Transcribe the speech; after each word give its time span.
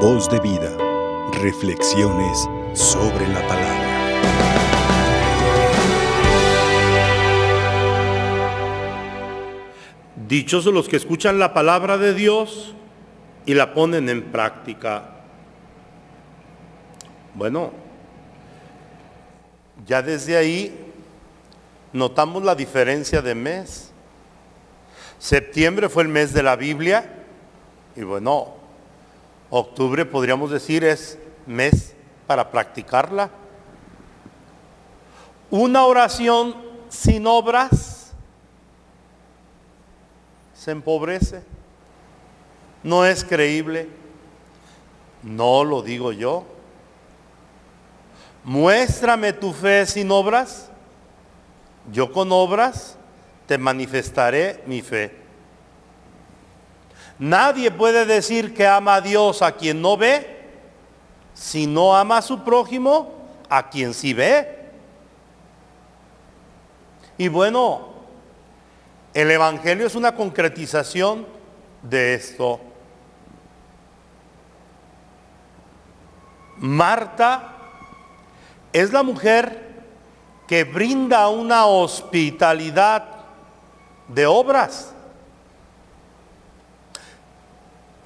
Voz 0.00 0.28
de 0.28 0.38
vida. 0.40 0.76
Reflexiones 1.40 2.46
sobre 2.74 3.26
la 3.28 3.40
palabra. 3.48 3.86
Dichosos 10.28 10.74
los 10.74 10.86
que 10.90 10.96
escuchan 10.96 11.38
la 11.38 11.54
palabra 11.54 11.96
de 11.96 12.12
Dios 12.12 12.74
y 13.46 13.54
la 13.54 13.72
ponen 13.72 14.10
en 14.10 14.24
práctica. 14.24 15.12
Bueno, 17.32 17.72
ya 19.86 20.02
desde 20.02 20.36
ahí 20.36 20.92
notamos 21.94 22.44
la 22.44 22.54
diferencia 22.54 23.22
de 23.22 23.34
mes. 23.34 23.92
Septiembre 25.18 25.88
fue 25.88 26.02
el 26.02 26.10
mes 26.10 26.34
de 26.34 26.42
la 26.42 26.54
Biblia 26.54 27.24
y 27.96 28.02
bueno, 28.02 28.55
octubre 29.50 30.04
podríamos 30.04 30.50
decir 30.50 30.84
es 30.84 31.18
mes 31.46 31.94
para 32.26 32.50
practicarla. 32.50 33.30
Una 35.50 35.84
oración 35.84 36.56
sin 36.88 37.26
obras 37.26 38.12
se 40.54 40.72
empobrece. 40.72 41.42
No 42.82 43.04
es 43.04 43.24
creíble. 43.24 43.88
No 45.22 45.64
lo 45.64 45.82
digo 45.82 46.12
yo. 46.12 46.44
Muéstrame 48.44 49.32
tu 49.32 49.52
fe 49.52 49.86
sin 49.86 50.10
obras. 50.10 50.70
Yo 51.92 52.12
con 52.12 52.32
obras 52.32 52.96
te 53.46 53.58
manifestaré 53.58 54.62
mi 54.66 54.82
fe. 54.82 55.25
Nadie 57.18 57.70
puede 57.70 58.04
decir 58.04 58.54
que 58.54 58.66
ama 58.66 58.96
a 58.96 59.00
Dios 59.00 59.42
a 59.42 59.52
quien 59.52 59.80
no 59.80 59.96
ve 59.96 60.36
si 61.34 61.66
no 61.66 61.94
ama 61.94 62.18
a 62.18 62.22
su 62.22 62.42
prójimo 62.42 63.12
a 63.48 63.68
quien 63.68 63.94
sí 63.94 64.12
ve. 64.12 64.56
Y 67.18 67.28
bueno, 67.28 67.88
el 69.14 69.30
Evangelio 69.30 69.86
es 69.86 69.94
una 69.94 70.14
concretización 70.14 71.26
de 71.82 72.14
esto. 72.14 72.60
Marta 76.58 77.52
es 78.72 78.92
la 78.92 79.02
mujer 79.02 79.66
que 80.46 80.64
brinda 80.64 81.28
una 81.28 81.66
hospitalidad 81.66 83.08
de 84.08 84.26
obras, 84.26 84.94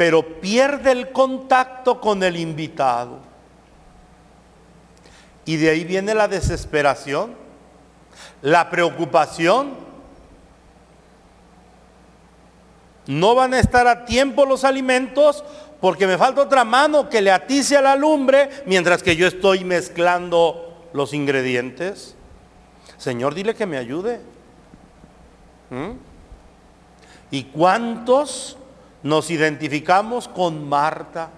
pero 0.00 0.40
pierde 0.40 0.92
el 0.92 1.12
contacto 1.12 2.00
con 2.00 2.22
el 2.22 2.38
invitado. 2.38 3.18
Y 5.44 5.58
de 5.58 5.68
ahí 5.68 5.84
viene 5.84 6.14
la 6.14 6.26
desesperación, 6.26 7.34
la 8.40 8.70
preocupación. 8.70 9.74
No 13.08 13.34
van 13.34 13.52
a 13.52 13.58
estar 13.58 13.86
a 13.86 14.06
tiempo 14.06 14.46
los 14.46 14.64
alimentos 14.64 15.44
porque 15.82 16.06
me 16.06 16.16
falta 16.16 16.40
otra 16.40 16.64
mano 16.64 17.10
que 17.10 17.20
le 17.20 17.30
atice 17.30 17.76
a 17.76 17.82
la 17.82 17.94
lumbre 17.94 18.48
mientras 18.64 19.02
que 19.02 19.16
yo 19.16 19.26
estoy 19.26 19.64
mezclando 19.64 20.88
los 20.94 21.12
ingredientes. 21.12 22.16
Señor, 22.96 23.34
dile 23.34 23.54
que 23.54 23.66
me 23.66 23.76
ayude. 23.76 24.22
¿Mm? 25.68 25.90
¿Y 27.32 27.44
cuántos 27.44 28.56
nos 29.02 29.30
identificamos 29.30 30.28
con 30.28 30.68
Marta? 30.68 31.30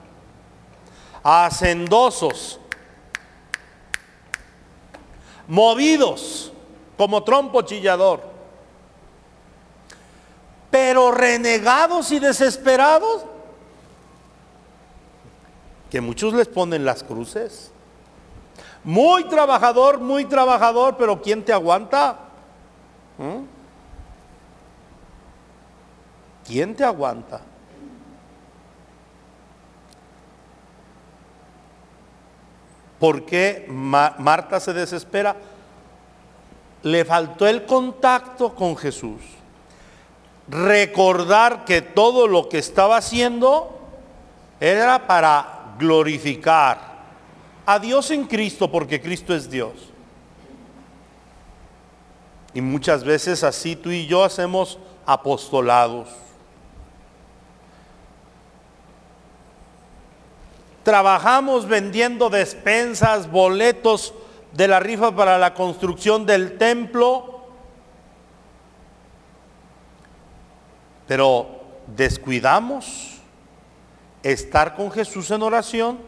Hacendosos, 1.22 2.58
movidos 5.46 6.52
como 6.96 7.22
trompo 7.22 7.62
chillador, 7.62 8.22
pero 10.70 11.12
renegados 11.12 12.10
y 12.10 12.18
desesperados, 12.18 13.24
que 15.90 16.00
muchos 16.00 16.32
les 16.32 16.48
ponen 16.48 16.84
las 16.84 17.04
cruces. 17.04 17.70
Muy 18.82 19.24
trabajador, 19.24 20.00
muy 20.00 20.24
trabajador, 20.24 20.96
pero 20.96 21.20
¿quién 21.22 21.44
te 21.44 21.52
aguanta? 21.52 22.18
¿Mm? 23.18 23.44
¿Quién 26.46 26.74
te 26.74 26.82
aguanta? 26.82 27.42
¿Por 33.02 33.24
qué 33.24 33.66
Marta 33.68 34.60
se 34.60 34.72
desespera? 34.72 35.34
Le 36.84 37.04
faltó 37.04 37.48
el 37.48 37.66
contacto 37.66 38.54
con 38.54 38.76
Jesús. 38.76 39.20
Recordar 40.46 41.64
que 41.64 41.82
todo 41.82 42.28
lo 42.28 42.48
que 42.48 42.58
estaba 42.58 42.98
haciendo 42.98 43.76
era 44.60 45.08
para 45.08 45.74
glorificar 45.80 46.78
a 47.66 47.80
Dios 47.80 48.12
en 48.12 48.24
Cristo 48.24 48.70
porque 48.70 49.00
Cristo 49.00 49.34
es 49.34 49.50
Dios. 49.50 49.72
Y 52.54 52.60
muchas 52.60 53.02
veces 53.02 53.42
así 53.42 53.74
tú 53.74 53.90
y 53.90 54.06
yo 54.06 54.22
hacemos 54.22 54.78
apostolados. 55.06 56.08
Trabajamos 60.82 61.68
vendiendo 61.68 62.28
despensas, 62.28 63.30
boletos 63.30 64.14
de 64.52 64.68
la 64.68 64.80
rifa 64.80 65.14
para 65.14 65.38
la 65.38 65.54
construcción 65.54 66.26
del 66.26 66.58
templo, 66.58 67.46
pero 71.06 71.60
descuidamos 71.86 73.20
estar 74.22 74.74
con 74.74 74.90
Jesús 74.90 75.30
en 75.30 75.42
oración 75.42 75.98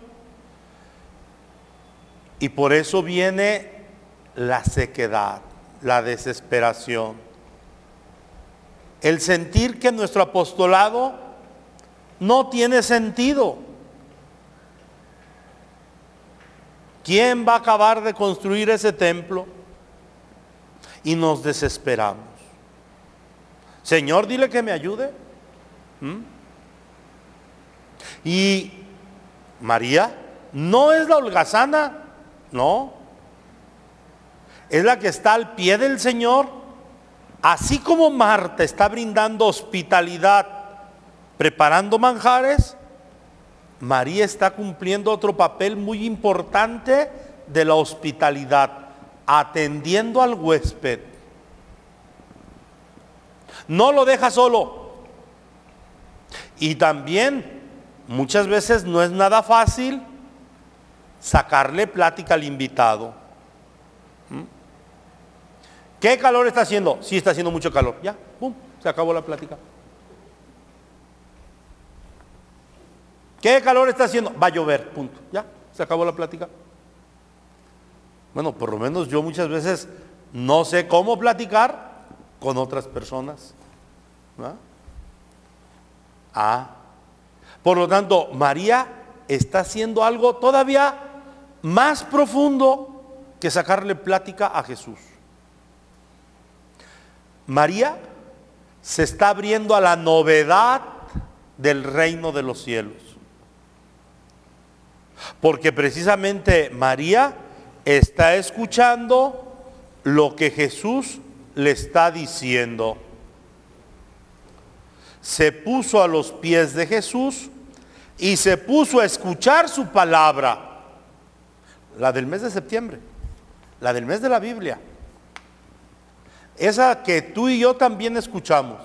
y 2.38 2.48
por 2.48 2.72
eso 2.72 3.02
viene 3.02 3.70
la 4.34 4.64
sequedad, 4.64 5.40
la 5.82 6.02
desesperación. 6.02 7.16
El 9.00 9.20
sentir 9.20 9.78
que 9.78 9.92
nuestro 9.92 10.22
apostolado 10.22 11.14
no 12.20 12.48
tiene 12.48 12.82
sentido. 12.82 13.58
¿Quién 17.04 17.46
va 17.46 17.52
a 17.52 17.58
acabar 17.58 18.02
de 18.02 18.14
construir 18.14 18.70
ese 18.70 18.92
templo? 18.92 19.46
Y 21.04 21.14
nos 21.14 21.42
desesperamos. 21.42 22.24
Señor, 23.82 24.26
dile 24.26 24.48
que 24.48 24.62
me 24.62 24.72
ayude. 24.72 25.12
¿Mm? 26.00 26.20
Y 28.24 28.72
María 29.60 30.16
no 30.52 30.92
es 30.92 31.06
la 31.06 31.18
holgazana. 31.18 32.04
No. 32.50 32.94
Es 34.70 34.82
la 34.82 34.98
que 34.98 35.08
está 35.08 35.34
al 35.34 35.54
pie 35.54 35.76
del 35.76 36.00
Señor. 36.00 36.48
Así 37.42 37.80
como 37.80 38.08
Marta 38.08 38.64
está 38.64 38.88
brindando 38.88 39.44
hospitalidad, 39.44 40.46
preparando 41.36 41.98
manjares, 41.98 42.74
María 43.80 44.24
está 44.24 44.50
cumpliendo 44.50 45.10
otro 45.10 45.36
papel 45.36 45.76
muy 45.76 46.04
importante 46.04 47.10
de 47.46 47.64
la 47.64 47.74
hospitalidad, 47.74 48.88
atendiendo 49.26 50.22
al 50.22 50.34
huésped. 50.34 51.00
No 53.68 53.92
lo 53.92 54.04
deja 54.04 54.30
solo. 54.30 54.84
Y 56.58 56.76
también 56.76 57.62
muchas 58.06 58.46
veces 58.46 58.84
no 58.84 59.02
es 59.02 59.10
nada 59.10 59.42
fácil 59.42 60.02
sacarle 61.20 61.86
plática 61.86 62.34
al 62.34 62.44
invitado. 62.44 63.14
¿Mm? 64.28 64.42
¿Qué 66.00 66.18
calor 66.18 66.46
está 66.46 66.60
haciendo? 66.62 66.98
Sí 67.02 67.16
está 67.16 67.30
haciendo 67.30 67.50
mucho 67.50 67.72
calor. 67.72 67.96
Ya, 68.02 68.14
pum, 68.38 68.54
se 68.82 68.88
acabó 68.88 69.12
la 69.12 69.22
plática. 69.22 69.56
¿Qué 73.44 73.60
calor 73.60 73.90
está 73.90 74.04
haciendo? 74.04 74.32
Va 74.42 74.46
a 74.46 74.50
llover, 74.50 74.88
punto. 74.88 75.20
Ya, 75.30 75.44
se 75.70 75.82
acabó 75.82 76.02
la 76.02 76.16
plática. 76.16 76.48
Bueno, 78.32 78.54
por 78.54 78.70
lo 78.70 78.78
menos 78.78 79.06
yo 79.06 79.22
muchas 79.22 79.50
veces 79.50 79.86
no 80.32 80.64
sé 80.64 80.88
cómo 80.88 81.18
platicar 81.18 82.06
con 82.40 82.56
otras 82.56 82.88
personas. 82.88 83.52
Ah, 86.32 86.70
por 87.62 87.76
lo 87.76 87.86
tanto, 87.86 88.30
María 88.32 88.86
está 89.28 89.60
haciendo 89.60 90.02
algo 90.04 90.36
todavía 90.36 90.94
más 91.60 92.02
profundo 92.02 93.04
que 93.40 93.50
sacarle 93.50 93.94
plática 93.94 94.46
a 94.46 94.62
Jesús. 94.62 94.98
María 97.46 97.98
se 98.80 99.02
está 99.02 99.28
abriendo 99.28 99.76
a 99.76 99.82
la 99.82 99.96
novedad 99.96 100.80
del 101.58 101.84
reino 101.84 102.32
de 102.32 102.42
los 102.42 102.62
cielos. 102.62 103.13
Porque 105.44 105.74
precisamente 105.74 106.70
María 106.70 107.34
está 107.84 108.34
escuchando 108.34 109.62
lo 110.02 110.34
que 110.36 110.50
Jesús 110.50 111.18
le 111.54 111.70
está 111.70 112.10
diciendo. 112.10 112.96
Se 115.20 115.52
puso 115.52 116.02
a 116.02 116.08
los 116.08 116.32
pies 116.32 116.72
de 116.72 116.86
Jesús 116.86 117.50
y 118.16 118.38
se 118.38 118.56
puso 118.56 119.00
a 119.00 119.04
escuchar 119.04 119.68
su 119.68 119.88
palabra, 119.88 120.80
la 121.98 122.10
del 122.10 122.26
mes 122.26 122.40
de 122.40 122.50
septiembre, 122.50 122.98
la 123.82 123.92
del 123.92 124.06
mes 124.06 124.22
de 124.22 124.30
la 124.30 124.38
Biblia, 124.38 124.80
esa 126.56 127.02
que 127.02 127.20
tú 127.20 127.50
y 127.50 127.58
yo 127.58 127.76
también 127.76 128.16
escuchamos. 128.16 128.80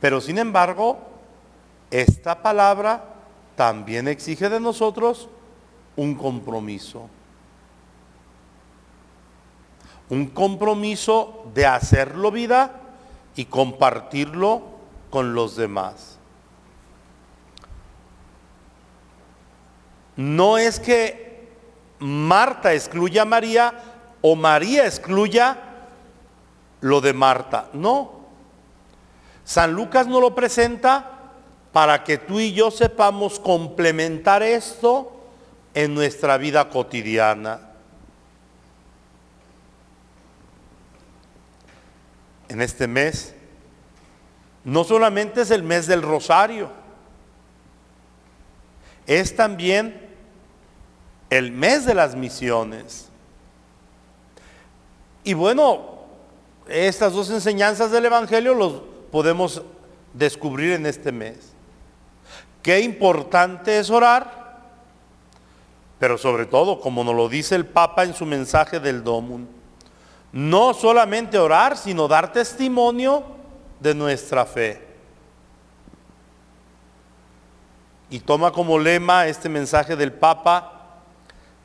Pero 0.00 0.18
sin 0.18 0.38
embargo, 0.38 0.98
esta 1.90 2.42
palabra 2.42 3.10
también 3.56 4.08
exige 4.08 4.48
de 4.48 4.60
nosotros 4.60 5.28
un 5.96 6.14
compromiso. 6.14 7.08
Un 10.10 10.26
compromiso 10.26 11.46
de 11.54 11.66
hacerlo 11.66 12.30
vida 12.30 12.80
y 13.36 13.46
compartirlo 13.46 14.62
con 15.10 15.34
los 15.34 15.56
demás. 15.56 16.18
No 20.16 20.58
es 20.58 20.78
que 20.78 21.48
Marta 21.98 22.74
excluya 22.74 23.22
a 23.22 23.24
María 23.24 23.74
o 24.20 24.36
María 24.36 24.86
excluya 24.86 25.58
lo 26.80 27.00
de 27.00 27.12
Marta. 27.12 27.68
No. 27.72 28.12
San 29.44 29.72
Lucas 29.72 30.06
no 30.06 30.20
lo 30.20 30.34
presenta 30.34 31.13
para 31.74 32.04
que 32.04 32.18
tú 32.18 32.38
y 32.38 32.52
yo 32.52 32.70
sepamos 32.70 33.40
complementar 33.40 34.44
esto 34.44 35.10
en 35.74 35.92
nuestra 35.92 36.38
vida 36.38 36.70
cotidiana. 36.70 37.72
En 42.48 42.62
este 42.62 42.86
mes, 42.86 43.34
no 44.62 44.84
solamente 44.84 45.40
es 45.40 45.50
el 45.50 45.64
mes 45.64 45.88
del 45.88 46.02
rosario, 46.02 46.70
es 49.04 49.34
también 49.34 50.00
el 51.28 51.50
mes 51.50 51.86
de 51.86 51.94
las 51.94 52.14
misiones. 52.14 53.08
Y 55.24 55.34
bueno, 55.34 56.04
estas 56.68 57.14
dos 57.14 57.30
enseñanzas 57.30 57.90
del 57.90 58.04
Evangelio 58.04 58.54
los 58.54 58.80
podemos 59.10 59.60
descubrir 60.12 60.74
en 60.74 60.86
este 60.86 61.10
mes. 61.10 61.53
Qué 62.64 62.80
importante 62.80 63.78
es 63.78 63.90
orar, 63.90 64.62
pero 65.98 66.16
sobre 66.16 66.46
todo, 66.46 66.80
como 66.80 67.04
nos 67.04 67.14
lo 67.14 67.28
dice 67.28 67.54
el 67.56 67.66
Papa 67.66 68.04
en 68.04 68.14
su 68.14 68.24
mensaje 68.24 68.80
del 68.80 69.04
Domum, 69.04 69.46
no 70.32 70.72
solamente 70.72 71.36
orar, 71.36 71.76
sino 71.76 72.08
dar 72.08 72.32
testimonio 72.32 73.22
de 73.80 73.94
nuestra 73.94 74.46
fe. 74.46 74.82
Y 78.08 78.20
toma 78.20 78.50
como 78.50 78.78
lema 78.78 79.26
este 79.26 79.50
mensaje 79.50 79.94
del 79.94 80.14
Papa 80.14 81.02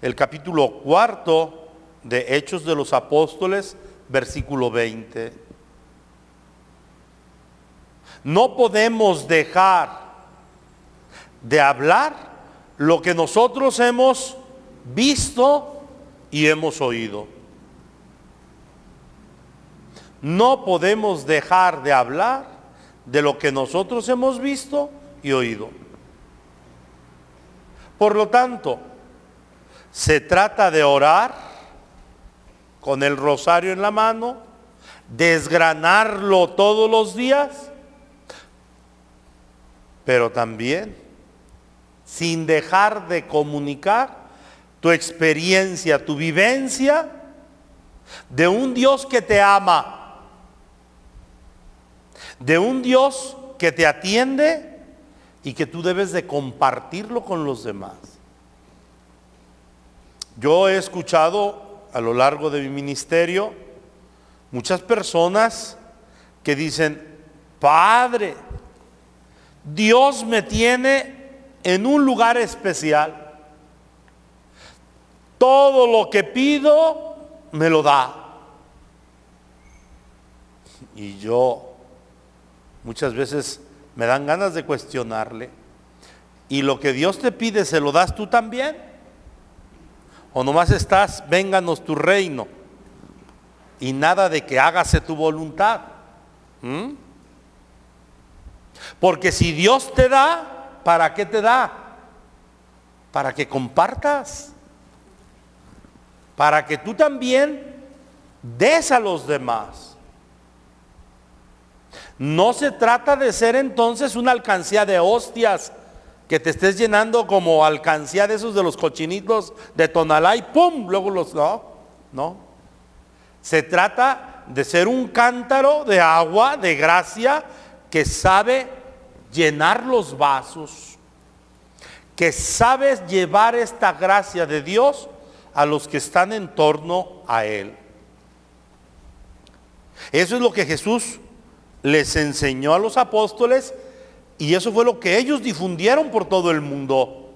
el 0.02 0.16
capítulo 0.16 0.82
cuarto 0.84 1.70
de 2.04 2.36
Hechos 2.36 2.66
de 2.66 2.76
los 2.76 2.92
Apóstoles, 2.92 3.78
versículo 4.10 4.70
20. 4.70 5.32
No 8.26 8.58
podemos 8.58 9.30
dejar 9.30 10.09
de 11.42 11.62
hablar 11.62 12.14
lo 12.78 13.02
que 13.02 13.14
nosotros 13.14 13.80
hemos 13.80 14.38
visto 14.94 15.82
y 16.32 16.48
hemos 16.48 16.82
oído. 16.82 17.28
No 20.22 20.66
podemos 20.66 21.26
dejar 21.26 21.84
de 21.84 21.94
hablar 21.94 22.46
de 23.06 23.22
lo 23.22 23.38
que 23.38 23.52
nosotros 23.52 24.08
hemos 24.10 24.40
visto 24.40 24.92
y 25.24 25.32
oído. 25.32 25.70
Por 27.98 28.16
lo 28.16 28.30
tanto, 28.30 28.80
se 29.92 30.22
trata 30.22 30.72
de 30.72 30.84
orar 30.84 31.36
con 32.80 33.04
el 33.04 33.18
rosario 33.18 33.74
en 33.74 33.82
la 33.82 33.92
mano, 33.92 34.38
desgranarlo 35.10 36.52
todos 36.52 36.90
los 36.90 37.16
días, 37.16 37.72
pero 40.06 40.32
también 40.32 41.09
sin 42.12 42.48
dejar 42.48 43.08
de 43.08 43.28
comunicar 43.28 44.18
tu 44.80 44.92
experiencia, 44.92 46.04
tu 46.04 46.16
vivencia 46.16 47.08
de 48.30 48.48
un 48.48 48.74
Dios 48.74 49.06
que 49.06 49.22
te 49.22 49.40
ama, 49.40 50.18
de 52.40 52.58
un 52.58 52.82
Dios 52.82 53.38
que 53.60 53.72
te 53.72 53.86
atiende 53.86 54.80
y 55.44 55.54
que 55.54 55.68
tú 55.68 55.84
debes 55.84 56.12
de 56.12 56.26
compartirlo 56.26 57.24
con 57.24 57.46
los 57.46 57.64
demás. 57.64 57.98
Yo 60.38 60.68
he 60.68 60.78
escuchado 60.78 61.84
a 61.94 62.02
lo 62.02 62.14
largo 62.14 62.50
de 62.50 62.62
mi 62.62 62.70
ministerio 62.70 63.54
muchas 64.52 64.82
personas 64.82 65.78
que 66.44 66.56
dicen, 66.56 67.20
Padre, 67.60 68.36
Dios 69.64 70.26
me 70.26 70.42
tiene 70.42 71.19
en 71.64 71.86
un 71.86 72.06
lugar 72.06 72.38
especial. 72.38 73.38
Todo 75.38 75.88
lo 75.88 76.10
que 76.10 76.24
pido 76.24 77.16
me 77.52 77.70
lo 77.70 77.82
da. 77.82 78.16
Y 80.96 81.18
yo 81.18 81.74
muchas 82.84 83.14
veces 83.14 83.62
me 83.96 84.06
dan 84.06 84.26
ganas 84.26 84.54
de 84.54 84.66
cuestionarle. 84.66 85.50
¿Y 86.50 86.62
lo 86.62 86.80
que 86.80 86.94
Dios 86.94 87.20
te 87.20 87.32
pide 87.32 87.64
se 87.64 87.80
lo 87.80 87.92
das 87.92 88.16
tú 88.16 88.28
también? 88.28 88.76
O 90.34 90.44
nomás 90.44 90.72
estás, 90.72 91.24
vénganos 91.30 91.84
tu 91.84 91.96
reino. 91.96 92.48
Y 93.80 93.94
nada 93.94 94.30
de 94.30 94.46
que 94.46 94.60
hágase 94.60 95.00
tu 95.00 95.16
voluntad. 95.16 95.82
¿Mm? 96.62 96.94
Porque 99.00 99.32
si 99.32 99.52
Dios 99.52 99.94
te 99.94 100.10
da, 100.10 100.59
¿para 100.90 101.14
qué 101.14 101.24
te 101.24 101.40
da? 101.40 101.72
Para 103.12 103.32
que 103.32 103.48
compartas. 103.48 104.54
Para 106.36 106.66
que 106.66 106.80
tú 106.80 106.96
también 106.96 107.76
des 108.42 108.92
a 108.92 109.00
los 109.00 109.28
demás. 109.28 109.96
No 112.18 112.54
se 112.54 112.72
trata 112.72 113.16
de 113.16 113.32
ser 113.32 113.56
entonces 113.56 114.16
una 114.16 114.32
alcancía 114.32 114.84
de 114.84 114.98
hostias 114.98 115.72
que 116.28 116.40
te 116.40 116.50
estés 116.50 116.76
llenando 116.76 117.28
como 117.28 117.64
alcancía 117.64 118.26
de 118.26 118.34
esos 118.34 118.56
de 118.56 118.64
los 118.64 118.76
cochinitos 118.76 119.54
de 119.76 119.90
Tonalá 119.90 120.38
y 120.38 120.42
¡pum! 120.42 120.88
Luego 120.90 121.12
los... 121.12 121.36
No, 121.36 121.66
no. 122.12 122.36
Se 123.44 123.62
trata 123.62 124.44
de 124.48 124.64
ser 124.64 124.88
un 124.88 125.10
cántaro 125.10 125.86
de 125.86 126.00
agua, 126.00 126.58
de 126.58 126.76
gracia, 126.76 127.44
que 127.92 128.06
sabe 128.06 128.79
llenar 129.32 129.86
los 129.86 130.18
vasos, 130.18 130.98
que 132.16 132.32
sabe 132.32 133.00
llevar 133.08 133.56
esta 133.56 133.94
gracia 133.94 134.46
de 134.46 134.62
Dios 134.62 135.08
a 135.54 135.66
los 135.66 135.88
que 135.88 135.98
están 135.98 136.34
en 136.34 136.48
torno 136.54 137.24
a 137.28 137.46
Él. 137.46 137.76
Eso 140.12 140.36
es 140.36 140.42
lo 140.42 140.52
que 140.52 140.66
Jesús 140.66 141.20
les 141.82 142.16
enseñó 142.16 142.74
a 142.74 142.80
los 142.80 142.98
apóstoles 142.98 143.74
y 144.38 144.54
eso 144.54 144.72
fue 144.72 144.86
lo 144.86 145.00
que 145.00 145.18
ellos 145.18 145.42
difundieron 145.42 146.10
por 146.12 146.26
todo 146.26 146.52
el 146.52 146.62
mundo. 146.62 147.34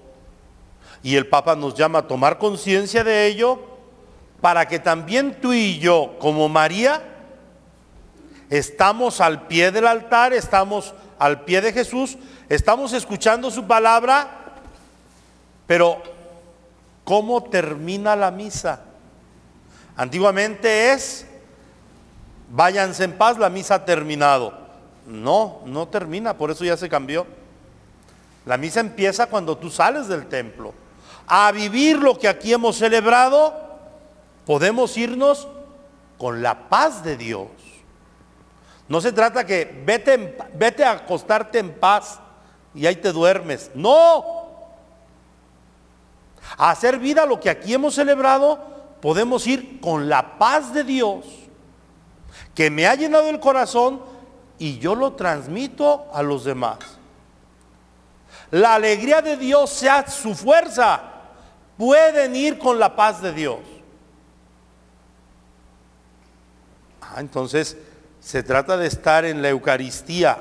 Y 1.02 1.16
el 1.16 1.26
Papa 1.26 1.54
nos 1.54 1.74
llama 1.74 2.00
a 2.00 2.08
tomar 2.08 2.38
conciencia 2.38 3.04
de 3.04 3.26
ello 3.26 3.60
para 4.40 4.66
que 4.66 4.78
también 4.78 5.40
tú 5.40 5.52
y 5.52 5.78
yo, 5.78 6.16
como 6.18 6.48
María, 6.48 7.02
estamos 8.50 9.20
al 9.20 9.46
pie 9.46 9.70
del 9.70 9.86
altar, 9.86 10.32
estamos 10.32 10.94
al 11.24 11.40
pie 11.40 11.62
de 11.62 11.72
Jesús, 11.72 12.18
estamos 12.50 12.92
escuchando 12.92 13.50
su 13.50 13.66
palabra, 13.66 14.58
pero 15.66 16.02
¿cómo 17.02 17.44
termina 17.44 18.14
la 18.14 18.30
misa? 18.30 18.82
Antiguamente 19.96 20.92
es, 20.92 21.26
váyanse 22.50 23.04
en 23.04 23.16
paz, 23.16 23.38
la 23.38 23.48
misa 23.48 23.76
ha 23.76 23.84
terminado. 23.86 24.52
No, 25.06 25.62
no 25.64 25.88
termina, 25.88 26.36
por 26.36 26.50
eso 26.50 26.62
ya 26.62 26.76
se 26.76 26.90
cambió. 26.90 27.26
La 28.44 28.58
misa 28.58 28.80
empieza 28.80 29.26
cuando 29.26 29.56
tú 29.56 29.70
sales 29.70 30.08
del 30.08 30.26
templo. 30.26 30.74
A 31.26 31.50
vivir 31.52 32.00
lo 32.00 32.18
que 32.18 32.28
aquí 32.28 32.52
hemos 32.52 32.76
celebrado, 32.76 33.78
podemos 34.44 34.94
irnos 34.98 35.48
con 36.18 36.42
la 36.42 36.68
paz 36.68 37.02
de 37.02 37.16
Dios. 37.16 37.48
No 38.88 39.00
se 39.00 39.12
trata 39.12 39.44
que 39.44 39.82
vete, 39.84 40.36
vete 40.54 40.84
a 40.84 40.92
acostarte 40.92 41.58
en 41.58 41.72
paz 41.72 42.20
y 42.74 42.86
ahí 42.86 42.96
te 42.96 43.12
duermes. 43.12 43.70
No, 43.74 44.42
A 46.58 46.70
hacer 46.70 46.98
vida 46.98 47.24
lo 47.24 47.40
que 47.40 47.48
aquí 47.48 47.72
hemos 47.72 47.94
celebrado, 47.94 48.58
podemos 49.00 49.46
ir 49.46 49.80
con 49.80 50.08
la 50.08 50.38
paz 50.38 50.74
de 50.74 50.84
Dios, 50.84 51.24
que 52.54 52.70
me 52.70 52.86
ha 52.86 52.94
llenado 52.94 53.28
el 53.30 53.40
corazón 53.40 54.02
y 54.58 54.78
yo 54.78 54.94
lo 54.94 55.14
transmito 55.14 56.06
a 56.12 56.22
los 56.22 56.44
demás. 56.44 56.78
La 58.50 58.74
alegría 58.74 59.22
de 59.22 59.36
Dios 59.36 59.70
sea 59.70 60.06
su 60.06 60.34
fuerza. 60.34 61.02
Pueden 61.76 62.36
ir 62.36 62.58
con 62.58 62.78
la 62.78 62.94
paz 62.94 63.20
de 63.20 63.32
Dios. 63.32 63.58
Ah, 67.00 67.16
entonces 67.18 67.76
se 68.24 68.42
trata 68.42 68.78
de 68.78 68.86
estar 68.86 69.26
en 69.26 69.42
la 69.42 69.50
Eucaristía 69.50 70.38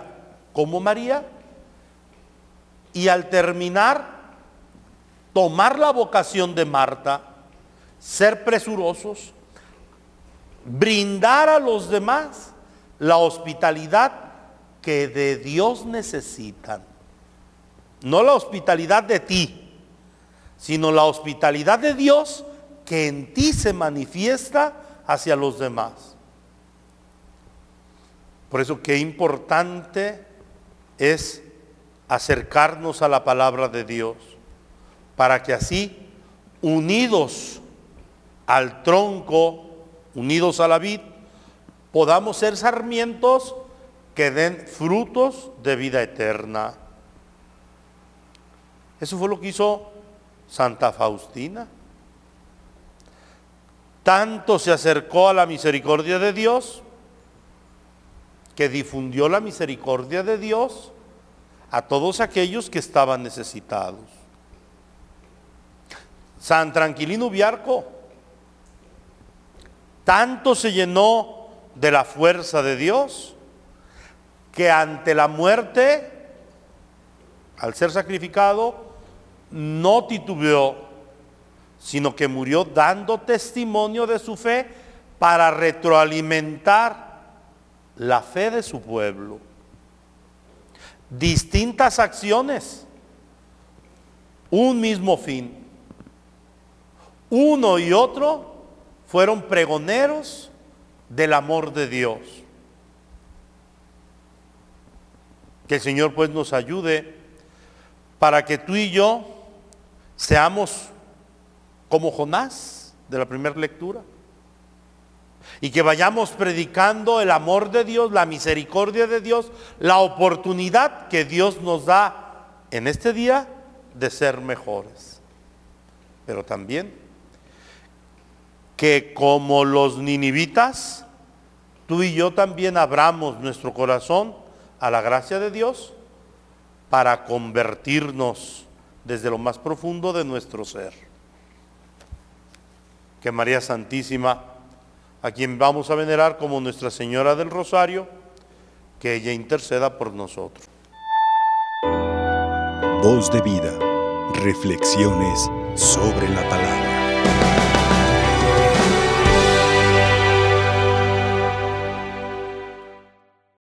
como 0.54 0.80
María 0.80 1.26
y 2.94 3.10
al 3.10 3.30
terminar 3.30 4.08
tomar 5.34 5.78
la 5.78 5.92
vocación 5.92 6.56
de 6.56 6.64
Marta, 6.64 7.22
ser 8.00 8.46
presurosos, 8.46 9.34
brindar 10.64 11.50
a 11.50 11.60
los 11.60 11.90
demás 11.90 12.54
la 13.00 13.18
hospitalidad 13.18 14.14
que 14.82 15.10
de 15.10 15.36
Dios 15.36 15.86
necesitan. 15.86 16.84
No 18.02 18.24
la 18.24 18.34
hospitalidad 18.34 19.04
de 19.04 19.20
ti, 19.20 19.74
sino 20.58 20.90
la 20.90 21.04
hospitalidad 21.04 21.80
de 21.80 21.96
Dios 21.96 22.46
que 22.86 23.10
en 23.10 23.34
ti 23.34 23.52
se 23.52 23.74
manifiesta 23.74 24.74
hacia 25.06 25.36
los 25.36 25.60
demás. 25.60 26.14
Por 28.54 28.62
eso 28.62 28.84
qué 28.84 29.00
importante 29.00 30.24
es 31.00 31.42
acercarnos 32.08 33.02
a 33.02 33.08
la 33.08 33.24
palabra 33.24 33.68
de 33.68 33.84
Dios, 33.84 34.16
para 35.16 35.42
que 35.42 35.54
así, 35.54 36.08
unidos 36.62 37.62
al 38.46 38.84
tronco, 38.84 39.66
unidos 40.14 40.60
a 40.60 40.68
la 40.68 40.78
vid, 40.78 41.00
podamos 41.92 42.38
ser 42.38 42.56
sarmientos 42.56 43.56
que 44.14 44.30
den 44.30 44.68
frutos 44.68 45.50
de 45.64 45.76
vida 45.76 46.04
eterna. 46.04 46.76
Eso 49.00 49.18
fue 49.18 49.30
lo 49.30 49.40
que 49.40 49.48
hizo 49.48 49.92
Santa 50.48 50.92
Faustina. 50.92 51.68
Tanto 54.04 54.60
se 54.60 54.72
acercó 54.72 55.28
a 55.28 55.34
la 55.34 55.48
misericordia 55.48 56.20
de 56.20 56.34
Dios 56.34 56.83
que 58.56 58.70
difundió 58.70 59.30
la 59.30 59.40
misericordia 59.40 60.24
de 60.24 60.38
Dios 60.38 60.92
a 61.72 61.82
todos 61.82 62.20
aquellos 62.20 62.70
que 62.70 62.80
estaban 62.80 63.24
necesitados. 63.24 64.02
San 66.40 66.74
Tranquilino 66.74 67.30
Viarco 67.30 67.86
tanto 70.04 70.54
se 70.56 70.74
llenó 70.74 71.48
de 71.76 71.92
la 71.92 72.04
fuerza 72.04 72.62
de 72.62 72.76
Dios 72.76 73.36
que 74.52 74.70
ante 74.70 75.16
la 75.16 75.28
muerte, 75.28 76.12
al 77.58 77.74
ser 77.74 77.92
sacrificado, 77.92 78.94
no 79.50 80.06
titubeó, 80.06 80.76
sino 81.80 82.16
que 82.16 82.28
murió 82.28 82.64
dando 82.64 83.20
testimonio 83.20 84.06
de 84.06 84.20
su 84.20 84.36
fe 84.36 84.68
para 85.18 85.50
retroalimentar 85.52 87.13
la 87.96 88.22
fe 88.22 88.50
de 88.52 88.64
su 88.64 88.82
pueblo. 88.82 89.40
Distintas 91.10 92.00
acciones, 92.00 92.86
un 94.50 94.80
mismo 94.80 95.18
fin. 95.18 95.64
Uno 97.30 97.80
y 97.80 97.94
otro 97.94 98.54
fueron 99.08 99.44
pregoneros 99.44 100.52
del 101.10 101.34
amor 101.34 101.74
de 101.74 101.88
Dios. 101.88 102.20
Que 105.68 105.76
el 105.76 105.82
Señor 105.82 106.14
pues 106.14 106.30
nos 106.30 106.54
ayude 106.54 107.16
para 108.20 108.44
que 108.46 108.58
tú 108.58 108.76
y 108.76 108.90
yo 108.90 109.26
seamos 110.16 110.90
como 111.90 112.12
Jonás 112.12 112.94
de 113.10 113.20
la 113.20 113.26
primera 113.26 113.56
lectura. 113.56 114.02
Y 115.64 115.72
que 115.72 115.82
vayamos 115.82 116.32
predicando 116.32 117.22
el 117.22 117.32
amor 117.32 117.72
de 117.72 117.86
Dios, 117.86 118.12
la 118.12 118.26
misericordia 118.26 119.08
de 119.08 119.22
Dios, 119.22 119.50
la 119.80 120.00
oportunidad 120.00 121.08
que 121.08 121.24
Dios 121.24 121.62
nos 121.62 121.86
da 121.86 122.50
en 122.70 122.86
este 122.86 123.14
día 123.14 123.48
de 123.94 124.10
ser 124.10 124.42
mejores. 124.42 125.22
Pero 126.26 126.44
también 126.44 126.94
que 128.76 129.14
como 129.14 129.64
los 129.64 130.00
ninivitas, 130.00 131.06
tú 131.88 132.04
y 132.04 132.14
yo 132.14 132.34
también 132.34 132.76
abramos 132.76 133.40
nuestro 133.40 133.74
corazón 133.74 134.36
a 134.82 134.92
la 134.92 135.00
gracia 135.00 135.40
de 135.40 135.50
Dios 135.50 135.94
para 136.90 137.24
convertirnos 137.24 138.66
desde 139.06 139.30
lo 139.30 139.38
más 139.38 139.60
profundo 139.60 140.12
de 140.12 140.26
nuestro 140.26 140.66
ser. 140.66 140.94
Que 143.22 143.32
María 143.32 143.62
Santísima, 143.62 144.53
a 145.24 145.32
quien 145.32 145.58
vamos 145.58 145.90
a 145.90 145.96
venerar 145.96 146.38
como 146.38 146.60
Nuestra 146.60 146.92
Señora 146.92 147.36
del 147.36 147.50
Rosario, 147.50 148.08
que 149.00 149.16
ella 149.16 149.32
interceda 149.32 149.98
por 149.98 150.14
nosotros. 150.14 150.68
Voz 153.02 153.32
de 153.32 153.42
vida, 153.42 153.78
reflexiones 154.44 155.50
sobre 155.76 156.30
la 156.30 156.48
palabra. 156.50 156.83